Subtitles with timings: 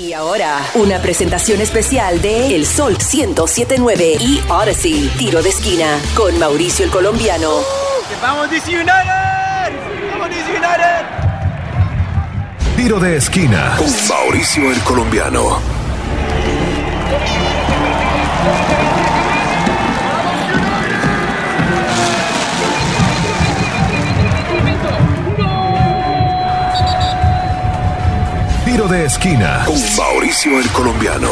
[0.00, 6.38] Y ahora, una presentación especial de El Sol 1079 y Odyssey, tiro de esquina, con
[6.38, 7.60] Mauricio el Colombiano.
[8.22, 8.92] ¡Vamos DC United!
[10.10, 11.04] ¡Vamos DC United!
[12.76, 15.60] Tiro de esquina con Mauricio el Colombiano.
[28.90, 31.28] De esquina con Mauricio el Colombiano.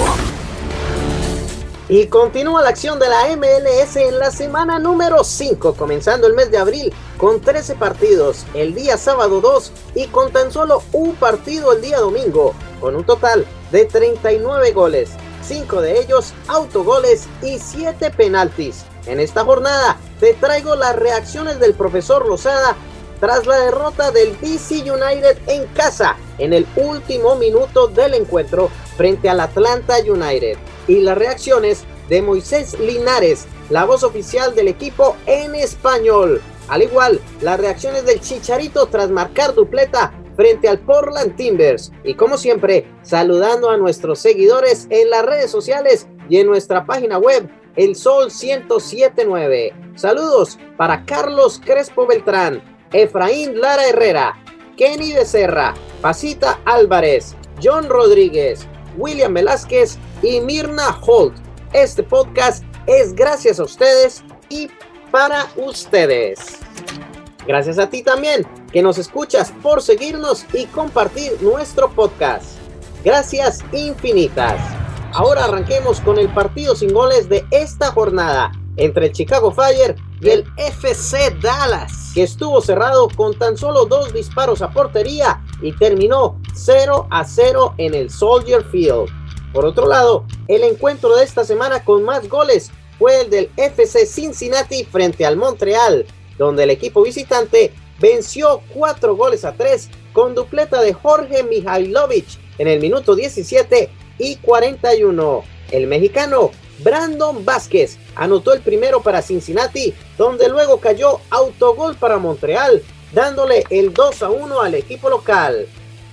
[1.88, 6.52] Y continúa la acción de la MLS en la semana número 5, comenzando el mes
[6.52, 11.73] de abril con 13 partidos el día sábado 2 y con tan solo un partido
[11.73, 15.11] el día domingo, con un total de 39 goles,
[15.42, 18.84] 5 de ellos autogoles y 7 penaltis.
[19.06, 22.77] En esta jornada te traigo las reacciones del profesor Lozada
[23.20, 29.28] tras la derrota del DC United en casa en el último minuto del encuentro frente
[29.28, 35.55] al Atlanta United y las reacciones de Moisés Linares, la voz oficial del equipo en
[35.55, 36.41] español.
[36.69, 41.92] Al igual, las reacciones del Chicharito tras marcar dupleta frente al Portland Timbers.
[42.05, 47.19] Y como siempre, saludando a nuestros seguidores en las redes sociales y en nuestra página
[47.19, 49.75] web, El Sol 1079.
[49.97, 54.34] Saludos para Carlos Crespo Beltrán, Efraín Lara Herrera,
[54.77, 61.36] Kenny Becerra, Pasita Álvarez, John Rodríguez, William Velázquez y Mirna Holt.
[61.72, 64.70] Este podcast es gracias a ustedes y
[65.11, 66.59] para ustedes.
[67.47, 72.59] Gracias a ti también que nos escuchas por seguirnos y compartir nuestro podcast.
[73.05, 74.61] Gracias infinitas.
[75.12, 80.30] Ahora arranquemos con el partido sin goles de esta jornada entre el Chicago Fire y
[80.30, 86.41] el FC Dallas, que estuvo cerrado con tan solo dos disparos a portería y terminó
[86.55, 89.08] 0 a 0 en el Soldier Field.
[89.52, 94.06] Por otro lado, el encuentro de esta semana con más goles fue el del FC
[94.06, 100.81] Cincinnati frente al Montreal, donde el equipo visitante venció 4 goles a 3 con dupleta
[100.81, 102.26] de Jorge Mihailovic
[102.59, 105.44] en el minuto 17 y 41.
[105.70, 112.83] El mexicano Brandon Vázquez anotó el primero para Cincinnati, donde luego cayó autogol para Montreal,
[113.12, 115.67] dándole el 2 a 1 al equipo local.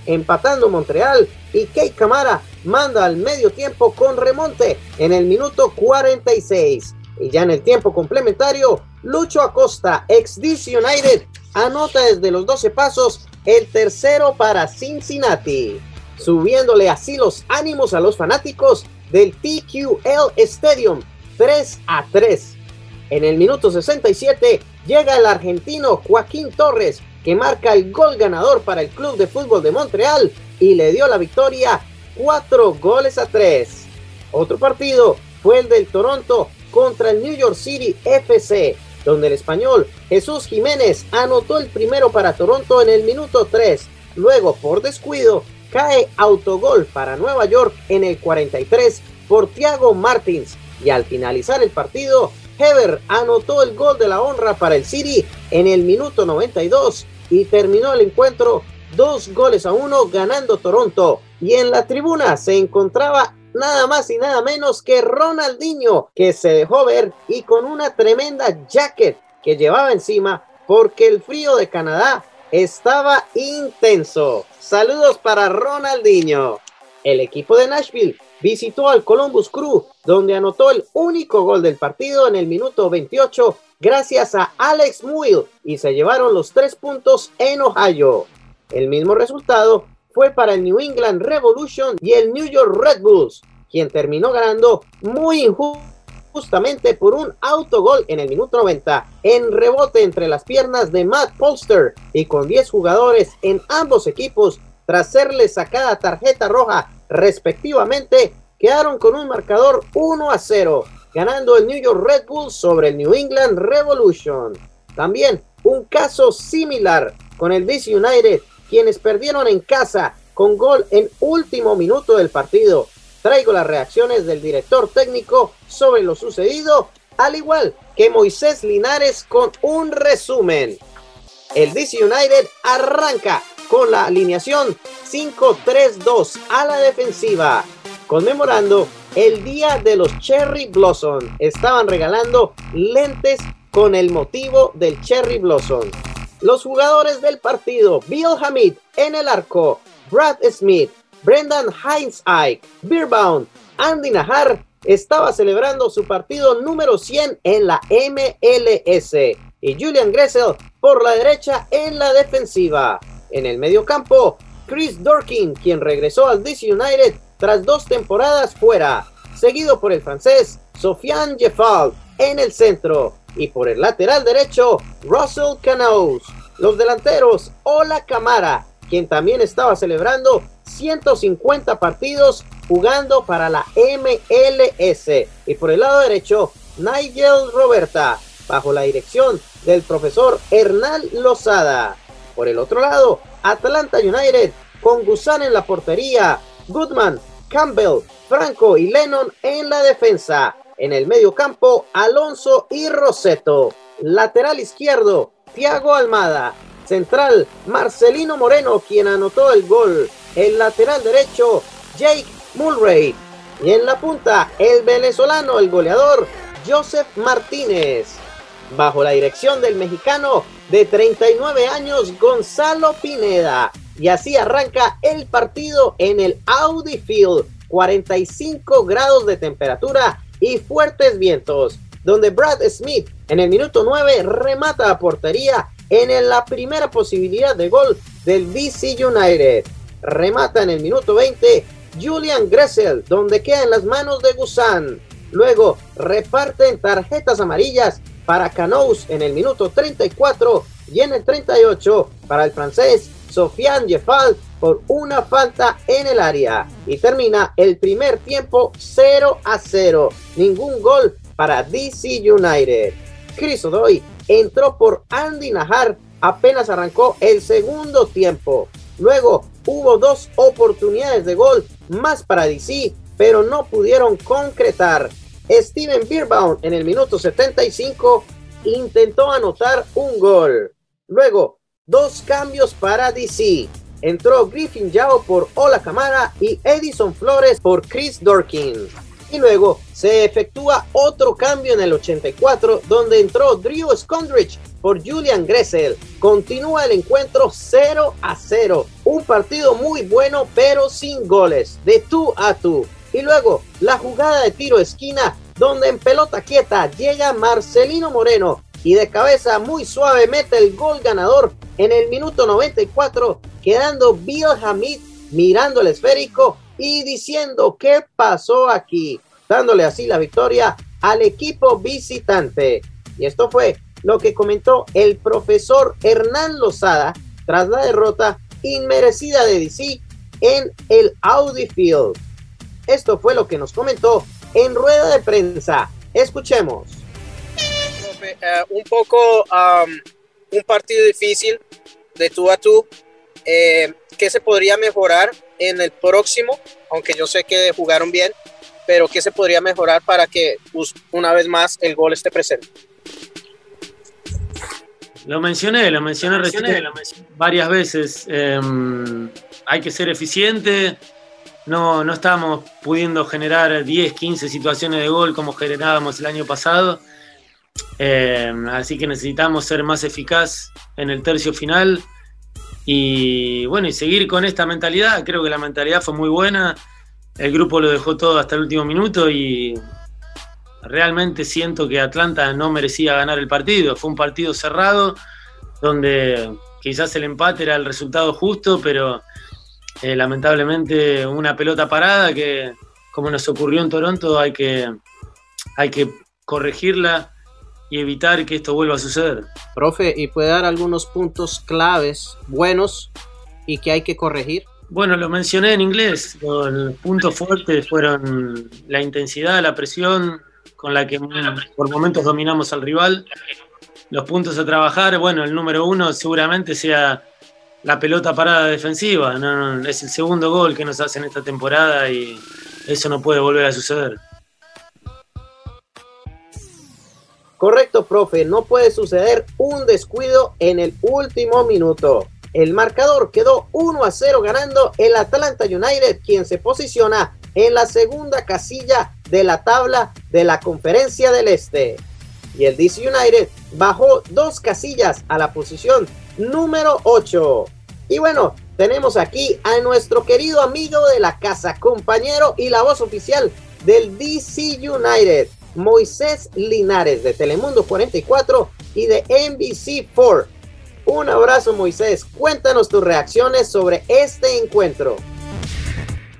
[0.06, 1.28] Empatando Montreal
[1.64, 6.94] Kate Camara manda al medio tiempo con remonte en el minuto 46.
[7.18, 11.22] Y ya en el tiempo complementario, Lucho Acosta, ex DC United,
[11.54, 15.80] anota desde los 12 pasos el tercero para Cincinnati,
[16.18, 21.00] subiéndole así los ánimos a los fanáticos del TQL Stadium
[21.36, 22.54] 3 a 3.
[23.10, 28.82] En el minuto 67 llega el argentino Joaquín Torres que marca el gol ganador para
[28.82, 31.80] el Club de Fútbol de Montreal y le dio la victoria
[32.16, 33.68] 4 goles a 3.
[34.32, 39.86] Otro partido fue el del Toronto contra el New York City FC, donde el español
[40.08, 43.86] Jesús Jiménez anotó el primero para Toronto en el minuto 3.
[44.16, 50.90] Luego, por descuido, cae autogol para Nueva York en el 43 por Thiago Martins y
[50.90, 55.66] al finalizar el partido, Heber anotó el gol de la honra para el City en
[55.66, 58.62] el minuto 92 y terminó el encuentro
[58.94, 61.20] dos goles a uno ganando Toronto.
[61.40, 66.50] Y en la tribuna se encontraba nada más y nada menos que Ronaldinho, que se
[66.50, 72.24] dejó ver y con una tremenda jacket que llevaba encima porque el frío de Canadá
[72.50, 74.46] estaba intenso.
[74.58, 76.58] Saludos para Ronaldinho.
[77.04, 82.28] El equipo de Nashville visitó al Columbus Crew, donde anotó el único gol del partido
[82.28, 87.60] en el minuto 28 gracias a Alex Muil y se llevaron los tres puntos en
[87.60, 88.26] Ohio.
[88.70, 93.42] El mismo resultado fue para el New England Revolution y el New York Red Bulls,
[93.70, 95.42] quien terminó ganando muy
[96.36, 101.34] injustamente por un autogol en el minuto 90 en rebote entre las piernas de Matt
[101.38, 108.98] Polster y con 10 jugadores en ambos equipos tras serle sacada tarjeta roja respectivamente, quedaron
[108.98, 110.84] con un marcador 1 a 0,
[111.14, 114.52] ganando el New York Red Bulls sobre el New England Revolution.
[114.94, 121.08] También un caso similar con el DC United, quienes perdieron en casa con gol en
[121.20, 122.88] último minuto del partido.
[123.22, 129.52] Traigo las reacciones del director técnico sobre lo sucedido, al igual que Moisés Linares con
[129.62, 130.78] un resumen.
[131.54, 134.76] El DC United arranca con la alineación
[135.10, 137.64] 5-3-2 a la defensiva,
[138.06, 141.20] conmemorando el día de los Cherry Blossom.
[141.38, 143.40] Estaban regalando lentes
[143.70, 145.90] con el motivo del Cherry Blossom.
[146.42, 149.80] Los jugadores del partido, Bill Hamid en el arco,
[150.10, 150.90] Brad Smith,
[151.22, 153.48] Brendan Heinz Ike, Beerbound,
[153.78, 159.14] Andy Najar estaba celebrando su partido número 100 en la MLS
[159.60, 163.00] y Julian Gressel por la derecha en la defensiva.
[163.30, 169.06] En el medio campo, Chris Dorkin, quien regresó al DC United tras dos temporadas fuera,
[169.36, 175.56] seguido por el francés Sofiane Jeffal en el centro y por el lateral derecho Russell
[175.60, 176.22] Canoes.
[176.58, 185.08] Los delanteros Ola Camara, quien también estaba celebrando 150 partidos jugando para la MLS.
[185.46, 188.18] Y por el lado derecho, Nigel Roberta,
[188.48, 191.96] bajo la dirección del profesor Hernán Lozada.
[192.34, 197.18] Por el otro lado, Atlanta United con Gusan en la portería, Goodman,
[197.48, 200.56] Campbell, Franco y Lennon en la defensa.
[200.78, 203.72] En el medio campo, Alonso y Roseto.
[204.00, 206.54] Lateral izquierdo, Thiago Almada.
[206.86, 210.08] Central, Marcelino Moreno, quien anotó el gol.
[210.36, 211.62] El lateral derecho,
[211.98, 212.26] Jake
[212.56, 213.14] Mulray.
[213.62, 216.26] Y en la punta, el venezolano, el goleador,
[216.66, 218.16] Joseph Martínez.
[218.76, 223.70] Bajo la dirección del mexicano de 39 años, Gonzalo Pineda.
[223.98, 227.46] Y así arranca el partido en el Audi Field.
[227.68, 234.90] 45 grados de temperatura y fuertes vientos, donde Brad Smith en el minuto 9 remata
[234.90, 239.64] a portería en la primera posibilidad de gol del DC United.
[240.02, 241.64] Remata en el minuto 20
[242.00, 245.00] Julian Gressel, donde queda en las manos de Gusan.
[245.32, 252.44] Luego reparten tarjetas amarillas para Canous en el minuto 34 y en el 38 para
[252.44, 256.66] el francés Sofiane Jeffal por una falta en el área.
[256.86, 260.08] Y termina el primer tiempo 0 a 0.
[260.36, 262.94] Ningún gol para DC United.
[263.36, 268.68] Chris Odoy entró por Andy Najar apenas arrancó el segundo tiempo.
[268.98, 275.10] Luego hubo dos oportunidades de gol más para DC, pero no pudieron concretar.
[275.50, 278.24] Steven Beerbaum en el minuto 75
[278.64, 280.72] intentó anotar un gol.
[281.08, 283.68] Luego, dos cambios para DC.
[284.02, 288.88] Entró Griffin Yao por Ola Camara y Edison Flores por Chris Dorkin.
[289.30, 295.44] Y luego se efectúa otro cambio en el 84 donde entró Drew Scondridge por Julian
[295.48, 295.96] Gressel.
[296.20, 298.86] Continúa el encuentro 0 a 0.
[299.02, 302.86] Un partido muy bueno pero sin goles, de tú a tú.
[303.12, 308.94] Y luego la jugada de tiro esquina donde en pelota quieta llega Marcelino Moreno y
[308.94, 315.00] de cabeza muy suave mete el gol ganador en el minuto 94, quedando Bill Hamid
[315.32, 322.82] mirando el esférico y diciendo qué pasó aquí, dándole así la victoria al equipo visitante.
[323.18, 327.12] Y esto fue lo que comentó el profesor Hernán Lozada
[327.46, 330.00] tras la derrota inmerecida de DC
[330.40, 332.16] en el Audi Field.
[332.86, 335.90] Esto fue lo que nos comentó en rueda de prensa.
[336.12, 336.88] Escuchemos.
[338.22, 339.44] Eh, un poco
[340.50, 341.60] un partido difícil
[342.14, 342.86] de tú a tú.
[343.44, 346.58] Eh, ¿Qué se podría mejorar en el próximo?
[346.90, 348.32] Aunque yo sé que jugaron bien,
[348.86, 350.56] pero ¿qué se podría mejorar para que
[351.10, 352.68] una vez más el gol esté presente?
[355.26, 356.64] Lo mencioné, lo mencioné, recién
[357.36, 358.26] varias veces.
[358.28, 359.28] Em,
[359.66, 360.96] hay que ser eficiente.
[361.66, 367.00] No, no estamos pudiendo generar 10, 15 situaciones de gol como generábamos el año pasado.
[367.98, 372.02] Em, así que necesitamos ser más eficaz en el tercio final.
[372.84, 375.24] Y bueno, y seguir con esta mentalidad.
[375.24, 376.76] Creo que la mentalidad fue muy buena.
[377.36, 379.74] El grupo lo dejó todo hasta el último minuto y
[380.88, 383.96] realmente siento que Atlanta no merecía ganar el partido.
[383.96, 385.14] Fue un partido cerrado
[385.82, 389.22] donde quizás el empate era el resultado justo, pero
[390.02, 392.74] eh, lamentablemente una pelota parada que
[393.12, 394.94] como nos ocurrió en Toronto hay que,
[395.76, 396.10] hay que
[396.44, 397.32] corregirla
[397.90, 399.44] y evitar que esto vuelva a suceder.
[399.74, 403.10] Profe, ¿y puede dar algunos puntos claves buenos
[403.66, 404.64] y que hay que corregir?
[404.88, 406.38] Bueno, lo mencioné en inglés.
[406.40, 410.42] Los puntos fuertes fueron la intensidad, la presión,
[410.76, 411.18] con la que
[411.74, 413.26] por momentos dominamos al rival.
[414.10, 417.24] Los puntos a trabajar, bueno, el número uno seguramente sea
[417.82, 419.34] la pelota parada defensiva.
[419.88, 422.38] es el segundo gol que nos hacen esta temporada y
[422.86, 424.16] eso no puede volver a suceder.
[427.56, 432.28] Correcto, profe, no puede suceder un descuido en el último minuto.
[432.52, 437.86] El marcador quedó 1 a 0 ganando el Atlanta United, quien se posiciona en la
[437.86, 441.96] segunda casilla de la tabla de la Conferencia del Este.
[442.56, 447.64] Y el DC United bajó dos casillas a la posición número 8.
[448.10, 453.00] Y bueno, tenemos aquí a nuestro querido amigo de la casa, compañero y la voz
[453.00, 453.50] oficial
[453.84, 460.46] del DC United, Moisés Linares de Telemundo 44 y de NBC 4.
[461.06, 465.16] Un abrazo Moisés, cuéntanos tus reacciones sobre este encuentro.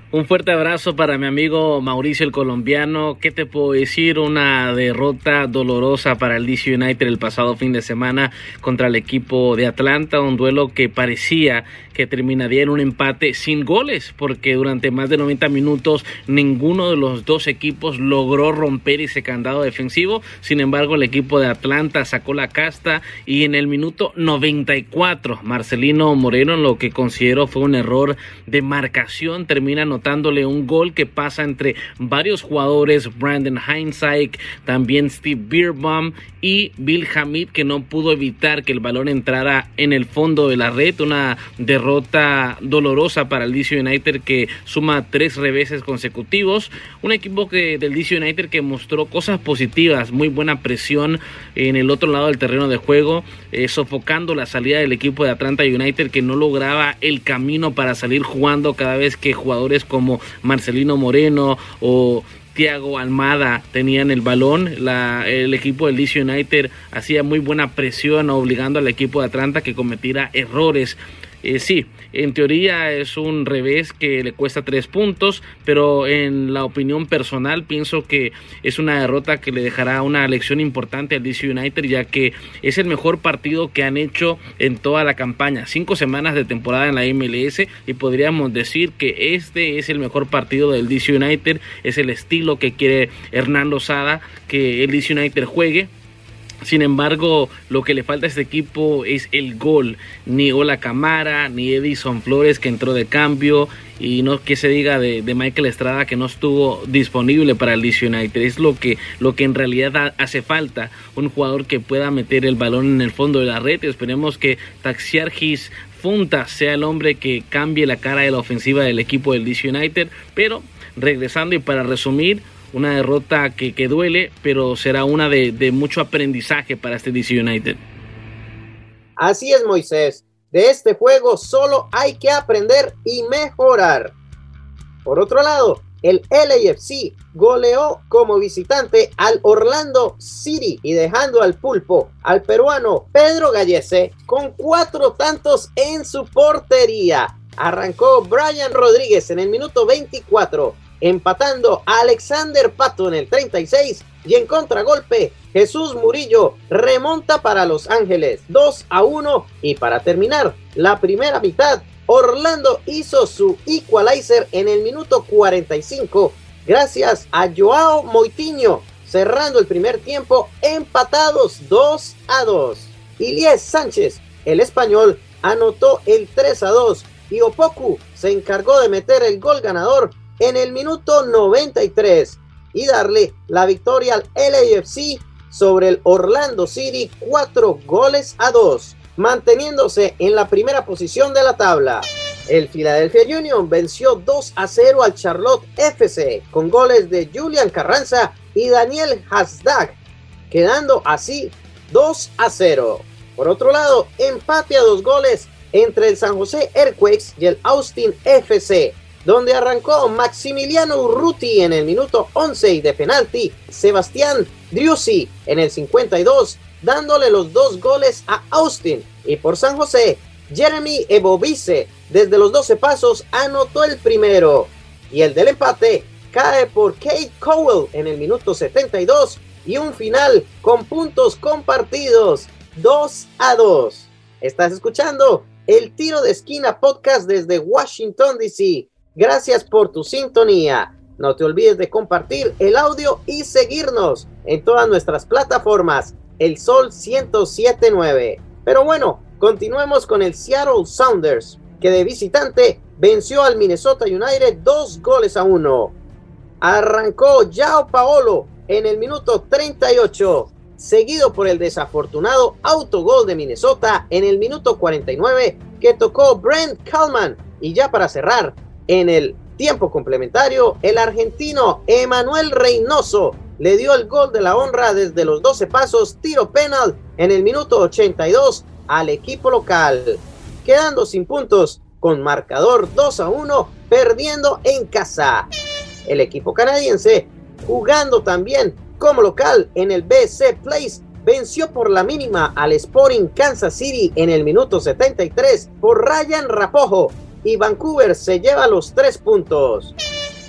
[0.09, 3.17] Un fuerte abrazo para mi amigo Mauricio el colombiano.
[3.19, 4.19] ¿Qué te puedo decir?
[4.19, 9.57] Una derrota dolorosa para el DC United el pasado fin de semana contra el equipo
[9.57, 10.21] de Atlanta.
[10.21, 15.17] Un duelo que parecía que terminaría en un empate sin goles, porque durante más de
[15.17, 20.21] 90 minutos ninguno de los dos equipos logró romper ese candado defensivo.
[20.39, 26.15] Sin embargo, el equipo de Atlanta sacó la casta y en el minuto 94 Marcelino
[26.15, 31.43] Moreno, lo que considero fue un error de marcación, termina anotándole un gol que pasa
[31.43, 38.63] entre varios jugadores, Brandon Hindsight, también Steve Beerbaum y Bill Hamid, que no pudo evitar
[38.63, 43.53] que el balón entrara en el fondo de la red, una derrota dolorosa para el
[43.53, 46.71] DC United que suma tres reveses consecutivos.
[47.01, 51.19] Un equipo que, del DC United que mostró cosas positivas, muy buena presión
[51.55, 55.31] en el otro lado del terreno de juego, eh, sofocando la salida del equipo de
[55.31, 60.19] Atlanta United que no lograba el camino para salir jugando cada vez que jugadores como
[60.41, 64.67] Marcelino Moreno o Thiago Almada tenían el balón.
[64.67, 69.75] el equipo del DC United hacía muy buena presión obligando al equipo de Atlanta que
[69.75, 70.97] cometiera errores
[71.43, 76.63] eh, sí, en teoría es un revés que le cuesta tres puntos, pero en la
[76.63, 78.31] opinión personal pienso que
[78.63, 82.77] es una derrota que le dejará una lección importante al DC United, ya que es
[82.77, 85.67] el mejor partido que han hecho en toda la campaña.
[85.67, 90.27] Cinco semanas de temporada en la MLS y podríamos decir que este es el mejor
[90.27, 95.45] partido del DC United, es el estilo que quiere Hernán Lozada que el DC United
[95.45, 95.87] juegue
[96.67, 99.95] sin embargo, lo que le falta a este equipo es el gol.
[100.25, 103.69] Ni Ola Camara, ni Edison Flores que entró de cambio.
[104.01, 108.07] Y no que se diga de, Michael Estrada que no estuvo disponible para el DC
[108.07, 108.41] United.
[108.41, 110.91] Es lo que, lo que en realidad hace falta.
[111.15, 113.81] Un jugador que pueda meter el balón en el fondo de la red.
[113.85, 115.71] esperemos que Taxiargis
[116.01, 119.69] Funta sea el hombre que cambie la cara de la ofensiva del equipo del DC
[119.69, 120.09] United.
[120.35, 120.63] Pero
[120.97, 122.41] regresando y para resumir,
[122.73, 127.39] una derrota que, que duele, pero será una de, de mucho aprendizaje para este DC
[127.39, 127.77] United.
[129.15, 130.25] Así es, Moisés.
[130.51, 134.13] De este juego solo hay que aprender y mejorar.
[135.03, 142.11] Por otro lado, el LAFC goleó como visitante al Orlando City y dejando al pulpo
[142.23, 147.35] al peruano Pedro Gallese con cuatro tantos en su portería.
[147.57, 154.35] Arrancó Brian Rodríguez en el minuto 24 empatando a Alexander Pato en el 36 y
[154.35, 160.99] en contragolpe Jesús Murillo remonta para Los Ángeles 2 a 1 y para terminar la
[160.99, 166.33] primera mitad Orlando hizo su equalizer en el minuto 45
[166.65, 172.77] gracias a Joao Moitiño cerrando el primer tiempo empatados 2 a 2.
[173.19, 179.23] Ilies Sánchez, el español, anotó el 3 a 2 y Opoku se encargó de meter
[179.23, 182.39] el gol ganador en el minuto 93
[182.73, 190.15] y darle la victoria al LAFC sobre el Orlando City, cuatro goles a dos, manteniéndose
[190.19, 192.01] en la primera posición de la tabla.
[192.47, 198.33] El Philadelphia Union venció 2 a 0 al Charlotte FC con goles de Julian Carranza
[198.55, 199.93] y Daniel Hasdag,
[200.49, 201.51] quedando así
[201.91, 203.01] 2 a 0.
[203.35, 208.15] Por otro lado, empate a dos goles entre el San José Earthquakes y el Austin
[208.23, 208.93] FC,
[209.27, 215.69] donde arrancó Maximiliano Urruti en el minuto 11 y de penalti Sebastián Driussi en el
[215.69, 219.03] 52, dándole los dos goles a Austin.
[219.25, 220.17] Y por San José,
[220.55, 224.69] Jeremy Ebovice desde los 12 pasos anotó el primero.
[225.11, 230.45] Y el del empate cae por Kate Cowell en el minuto 72 y un final
[230.61, 234.05] con puntos compartidos 2 a 2.
[234.39, 238.87] Estás escuchando el tiro de esquina podcast desde Washington, D.C.
[239.17, 240.93] Gracias por tu sintonía.
[241.17, 246.13] No te olvides de compartir el audio y seguirnos en todas nuestras plataformas.
[246.37, 248.39] El Sol 1079.
[248.63, 255.01] Pero bueno, continuemos con el Seattle Sounders, que de visitante venció al Minnesota United dos
[255.01, 255.93] goles a uno.
[256.59, 264.23] Arrancó Yao Paolo en el minuto 38, seguido por el desafortunado autogol de Minnesota en
[264.23, 267.35] el minuto 49 que tocó Brent Kalman.
[267.59, 268.53] Y ya para cerrar,
[268.87, 274.93] en el tiempo complementario, el argentino Emanuel Reynoso le dio el gol de la honra
[274.93, 280.17] desde los 12 pasos, tiro penal en el minuto 82 al equipo local,
[280.65, 285.47] quedando sin puntos con marcador 2 a 1, perdiendo en casa.
[286.07, 287.27] El equipo canadiense,
[287.65, 293.73] jugando también como local en el BC Place, venció por la mínima al Sporting Kansas
[293.73, 297.11] City en el minuto 73 por Ryan Rapojo
[297.47, 299.95] y Vancouver se lleva los tres puntos.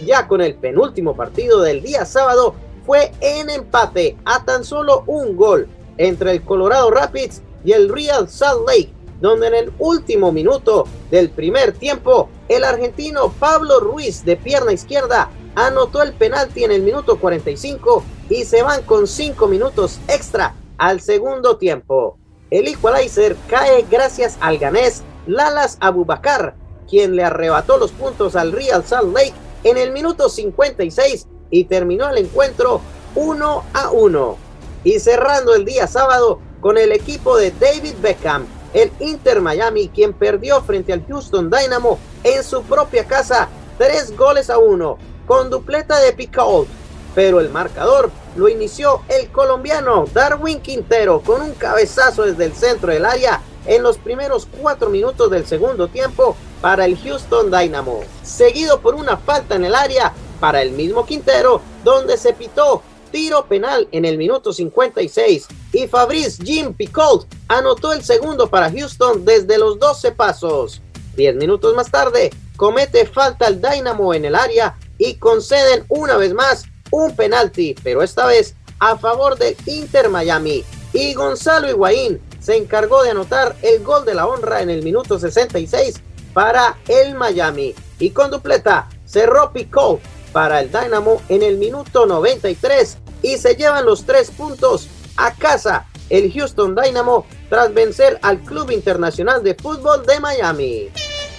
[0.04, 5.36] Ya con el penúltimo partido del día sábado fue en empate a tan solo un
[5.36, 8.90] gol entre el Colorado Rapids y el Real Salt Lake,
[9.20, 15.30] donde en el último minuto del primer tiempo el argentino Pablo Ruiz de pierna izquierda
[15.54, 21.00] anotó el penalti en el minuto 45 y se van con 5 minutos extra al
[21.00, 22.18] segundo tiempo.
[22.50, 26.54] El equalizer cae gracias al ganés Lalas Abubakar,
[26.88, 32.08] quien le arrebató los puntos al Real Salt Lake en el minuto 56 y terminó
[32.08, 32.80] el encuentro
[33.14, 34.36] 1 a 1.
[34.84, 40.12] Y cerrando el día sábado con el equipo de David Beckham, el Inter Miami, quien
[40.12, 46.00] perdió frente al Houston Dynamo en su propia casa 3 goles a 1 con dupleta
[46.00, 46.68] de Picault
[47.14, 52.92] pero el marcador lo inició el colombiano Darwin Quintero con un cabezazo desde el centro
[52.92, 58.80] del área en los primeros cuatro minutos del segundo tiempo para el Houston Dynamo, seguido
[58.80, 63.88] por una falta en el área para el mismo Quintero, donde se pitó tiro penal
[63.92, 69.78] en el minuto 56 y Fabrice Jim Picoult anotó el segundo para Houston desde los
[69.78, 70.82] 12 pasos.
[71.16, 76.34] Diez minutos más tarde, comete falta el Dynamo en el área y conceden una vez
[76.34, 80.64] más un penalti, pero esta vez a favor del Inter Miami.
[80.92, 85.18] Y Gonzalo Higuaín se encargó de anotar el gol de la honra en el minuto
[85.18, 86.00] 66
[86.38, 87.74] para el Miami.
[87.98, 93.84] Y con dupleta cerró Picot para el Dynamo en el minuto 93 y se llevan
[93.84, 100.06] los tres puntos a casa el Houston Dynamo tras vencer al Club Internacional de Fútbol
[100.06, 100.90] de Miami.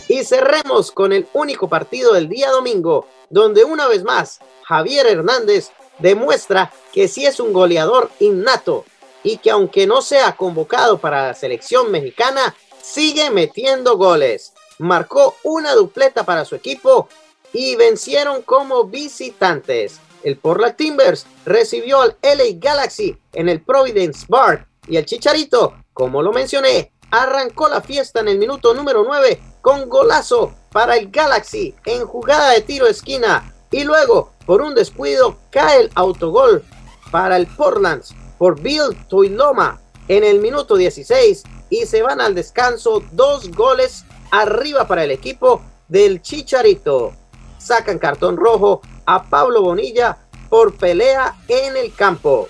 [0.09, 5.69] Y cerremos con el único partido del día domingo, donde una vez más Javier Hernández
[5.99, 8.83] demuestra que sí es un goleador innato
[9.23, 14.51] y que aunque no sea convocado para la selección mexicana, sigue metiendo goles.
[14.79, 17.07] Marcó una dupleta para su equipo
[17.53, 19.99] y vencieron como visitantes.
[20.23, 26.21] El Portland Timbers recibió al LA Galaxy en el Providence Bar y el Chicharito, como
[26.21, 31.75] lo mencioné, arrancó la fiesta en el minuto número 9 con golazo para el Galaxy
[31.85, 36.63] en jugada de tiro esquina y luego por un descuido cae el autogol
[37.11, 38.03] para el Portland
[38.37, 44.87] por Bill Tuiloma en el minuto 16 y se van al descanso dos goles arriba
[44.87, 47.13] para el equipo del Chicharito.
[47.57, 50.17] Sacan cartón rojo a Pablo Bonilla
[50.49, 52.47] por pelea en el campo.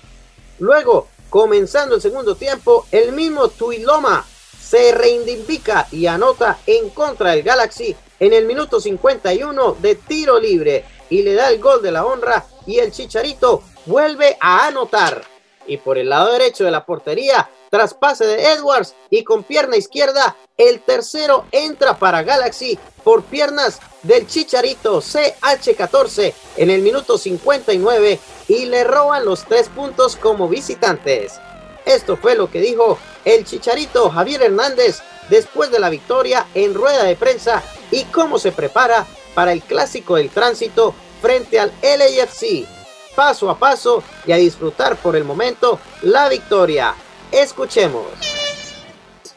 [0.58, 4.24] Luego, comenzando el segundo tiempo, el mismo Tuiloma
[4.60, 10.84] se reivindica y anota en contra del Galaxy en el minuto 51 de tiro libre
[11.08, 15.22] y le da el gol de la honra y el Chicharito vuelve a anotar.
[15.66, 19.76] Y por el lado derecho de la portería, tras pase de Edwards y con pierna
[19.76, 28.18] izquierda, el tercero entra para Galaxy por piernas del Chicharito CH14 en el minuto 59
[28.48, 31.40] y le roban los tres puntos como visitantes.
[31.86, 37.04] Esto fue lo que dijo el Chicharito Javier Hernández después de la victoria en rueda
[37.04, 42.66] de prensa y cómo se prepara para el clásico del tránsito frente al LAFC.
[43.14, 46.94] Paso a paso y a disfrutar por el momento la victoria.
[47.32, 48.06] Escuchemos.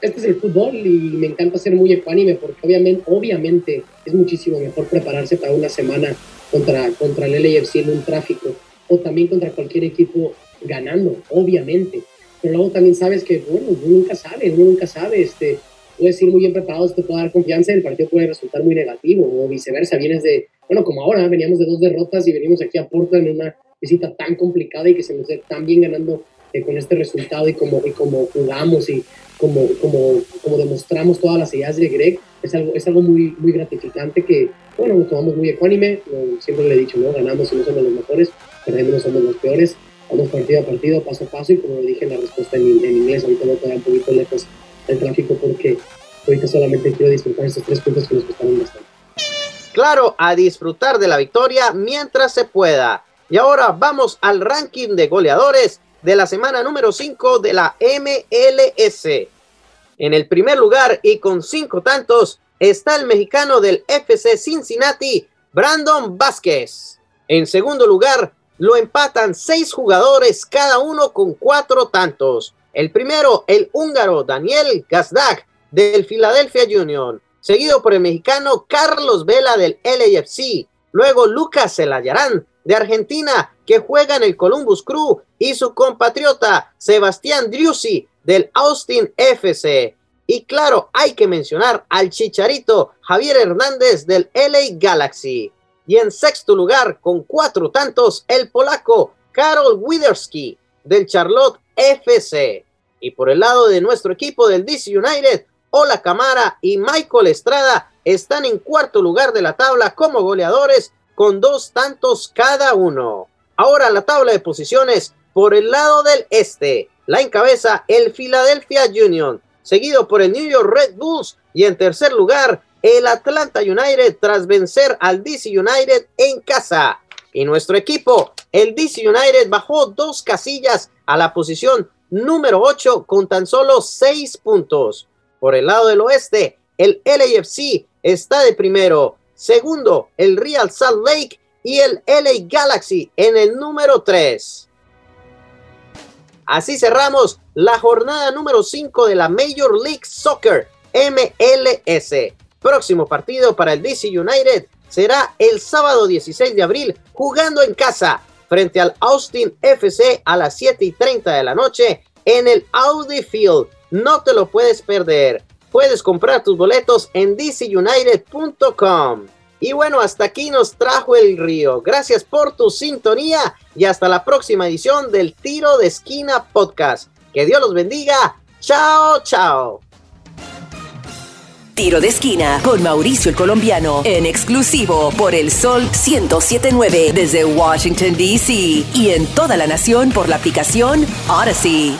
[0.02, 4.60] Este es el fútbol y me encanta ser muy ecuánime porque obviamente, obviamente es muchísimo
[4.60, 6.16] mejor prepararse para una semana
[6.52, 8.56] contra, contra el LAFC en un tráfico
[8.90, 12.02] o también contra cualquier equipo ganando, obviamente.
[12.42, 15.60] Pero luego también sabes que, bueno, uno nunca sabe, uno nunca sabe, este,
[15.98, 18.76] puedes ir muy bien preparado, te puede dar confianza y el partido puede resultar muy
[18.76, 19.98] negativo o viceversa.
[19.98, 23.36] Vienes de, bueno, como ahora, veníamos de dos derrotas y venimos aquí a Portland en
[23.36, 26.24] una visita tan complicada y que se nos dé tan bien ganando
[26.54, 29.04] eh, con este resultado y como, y como jugamos y
[29.38, 33.52] como, como, como demostramos todas las ideas de Greg, es algo, es algo muy, muy
[33.52, 36.02] gratificante que, bueno, nos tomamos muy ecuánime,
[36.40, 37.12] siempre le he dicho, ¿no?
[37.12, 38.30] Ganamos y no somos los mejores,
[38.66, 39.76] perdemos no somos los peores,
[40.10, 42.86] vamos partido a partido, paso a paso y como lo dije en la respuesta en,
[42.86, 44.46] en inglés, ahorita voy a quedar un poquito lejos
[44.88, 45.78] el tráfico porque
[46.28, 48.88] ahorita solamente quiero disfrutar estos tres puntos que nos costaron bastante.
[49.74, 53.04] Claro, a disfrutar de la victoria mientras se pueda.
[53.30, 59.06] Y ahora vamos al ranking de goleadores de la semana número 5 de la MLS.
[59.98, 66.18] En el primer lugar y con cinco tantos está el mexicano del FC Cincinnati, Brandon
[66.18, 67.00] Vázquez.
[67.28, 72.54] En segundo lugar, lo empatan seis jugadores, cada uno con cuatro tantos.
[72.74, 77.22] El primero, el húngaro Daniel Gazdag del Philadelphia Union.
[77.40, 84.16] seguido por el mexicano Carlos Vela del LAFC, luego Lucas Celayarán de Argentina, que juega
[84.16, 89.96] en el Columbus Crew, y su compatriota Sebastián Driussi del Austin FC.
[90.26, 95.52] Y claro, hay que mencionar al chicharito Javier Hernández del LA Galaxy.
[95.86, 102.66] Y en sexto lugar, con cuatro tantos, el polaco Karol Widerski del Charlotte FC.
[103.02, 107.92] Y por el lado de nuestro equipo del DC United, Ola Camara y Michael Estrada
[108.06, 113.28] están en cuarto lugar de la tabla como goleadores con dos tantos cada uno.
[113.56, 116.90] Ahora la tabla de posiciones por el lado del este.
[117.06, 122.14] La encabeza el Philadelphia Union, seguido por el New York Red Bulls y en tercer
[122.14, 127.00] lugar el Atlanta United tras vencer al DC United en casa.
[127.34, 133.28] Y nuestro equipo, el DC United, bajó dos casillas a la posición número 8 con
[133.28, 135.08] tan solo 6 puntos.
[135.40, 139.18] Por el lado del oeste, el LAFC está de primero.
[139.34, 144.70] Segundo, el Real Salt Lake y el LA Galaxy en el número 3.
[146.46, 152.14] Así cerramos la jornada número 5 de la Major League Soccer MLS.
[152.60, 158.22] Próximo partido para el DC United será el sábado 16 de abril jugando en casa
[158.48, 163.24] frente al Austin FC a las 7 y 30 de la noche en el Audi
[163.24, 163.68] Field.
[163.90, 165.44] No te lo puedes perder.
[165.72, 169.26] Puedes comprar tus boletos en dcunited.com.
[169.64, 171.82] Y bueno, hasta aquí nos trajo el río.
[171.82, 177.08] Gracias por tu sintonía y hasta la próxima edición del Tiro de Esquina Podcast.
[177.34, 178.36] Que Dios los bendiga.
[178.60, 179.80] Chao, chao.
[181.76, 188.18] Tiro de esquina con Mauricio el Colombiano en exclusivo por el Sol 1079 desde Washington,
[188.18, 188.54] D.C.
[188.94, 191.98] y en toda la nación por la aplicación Odyssey.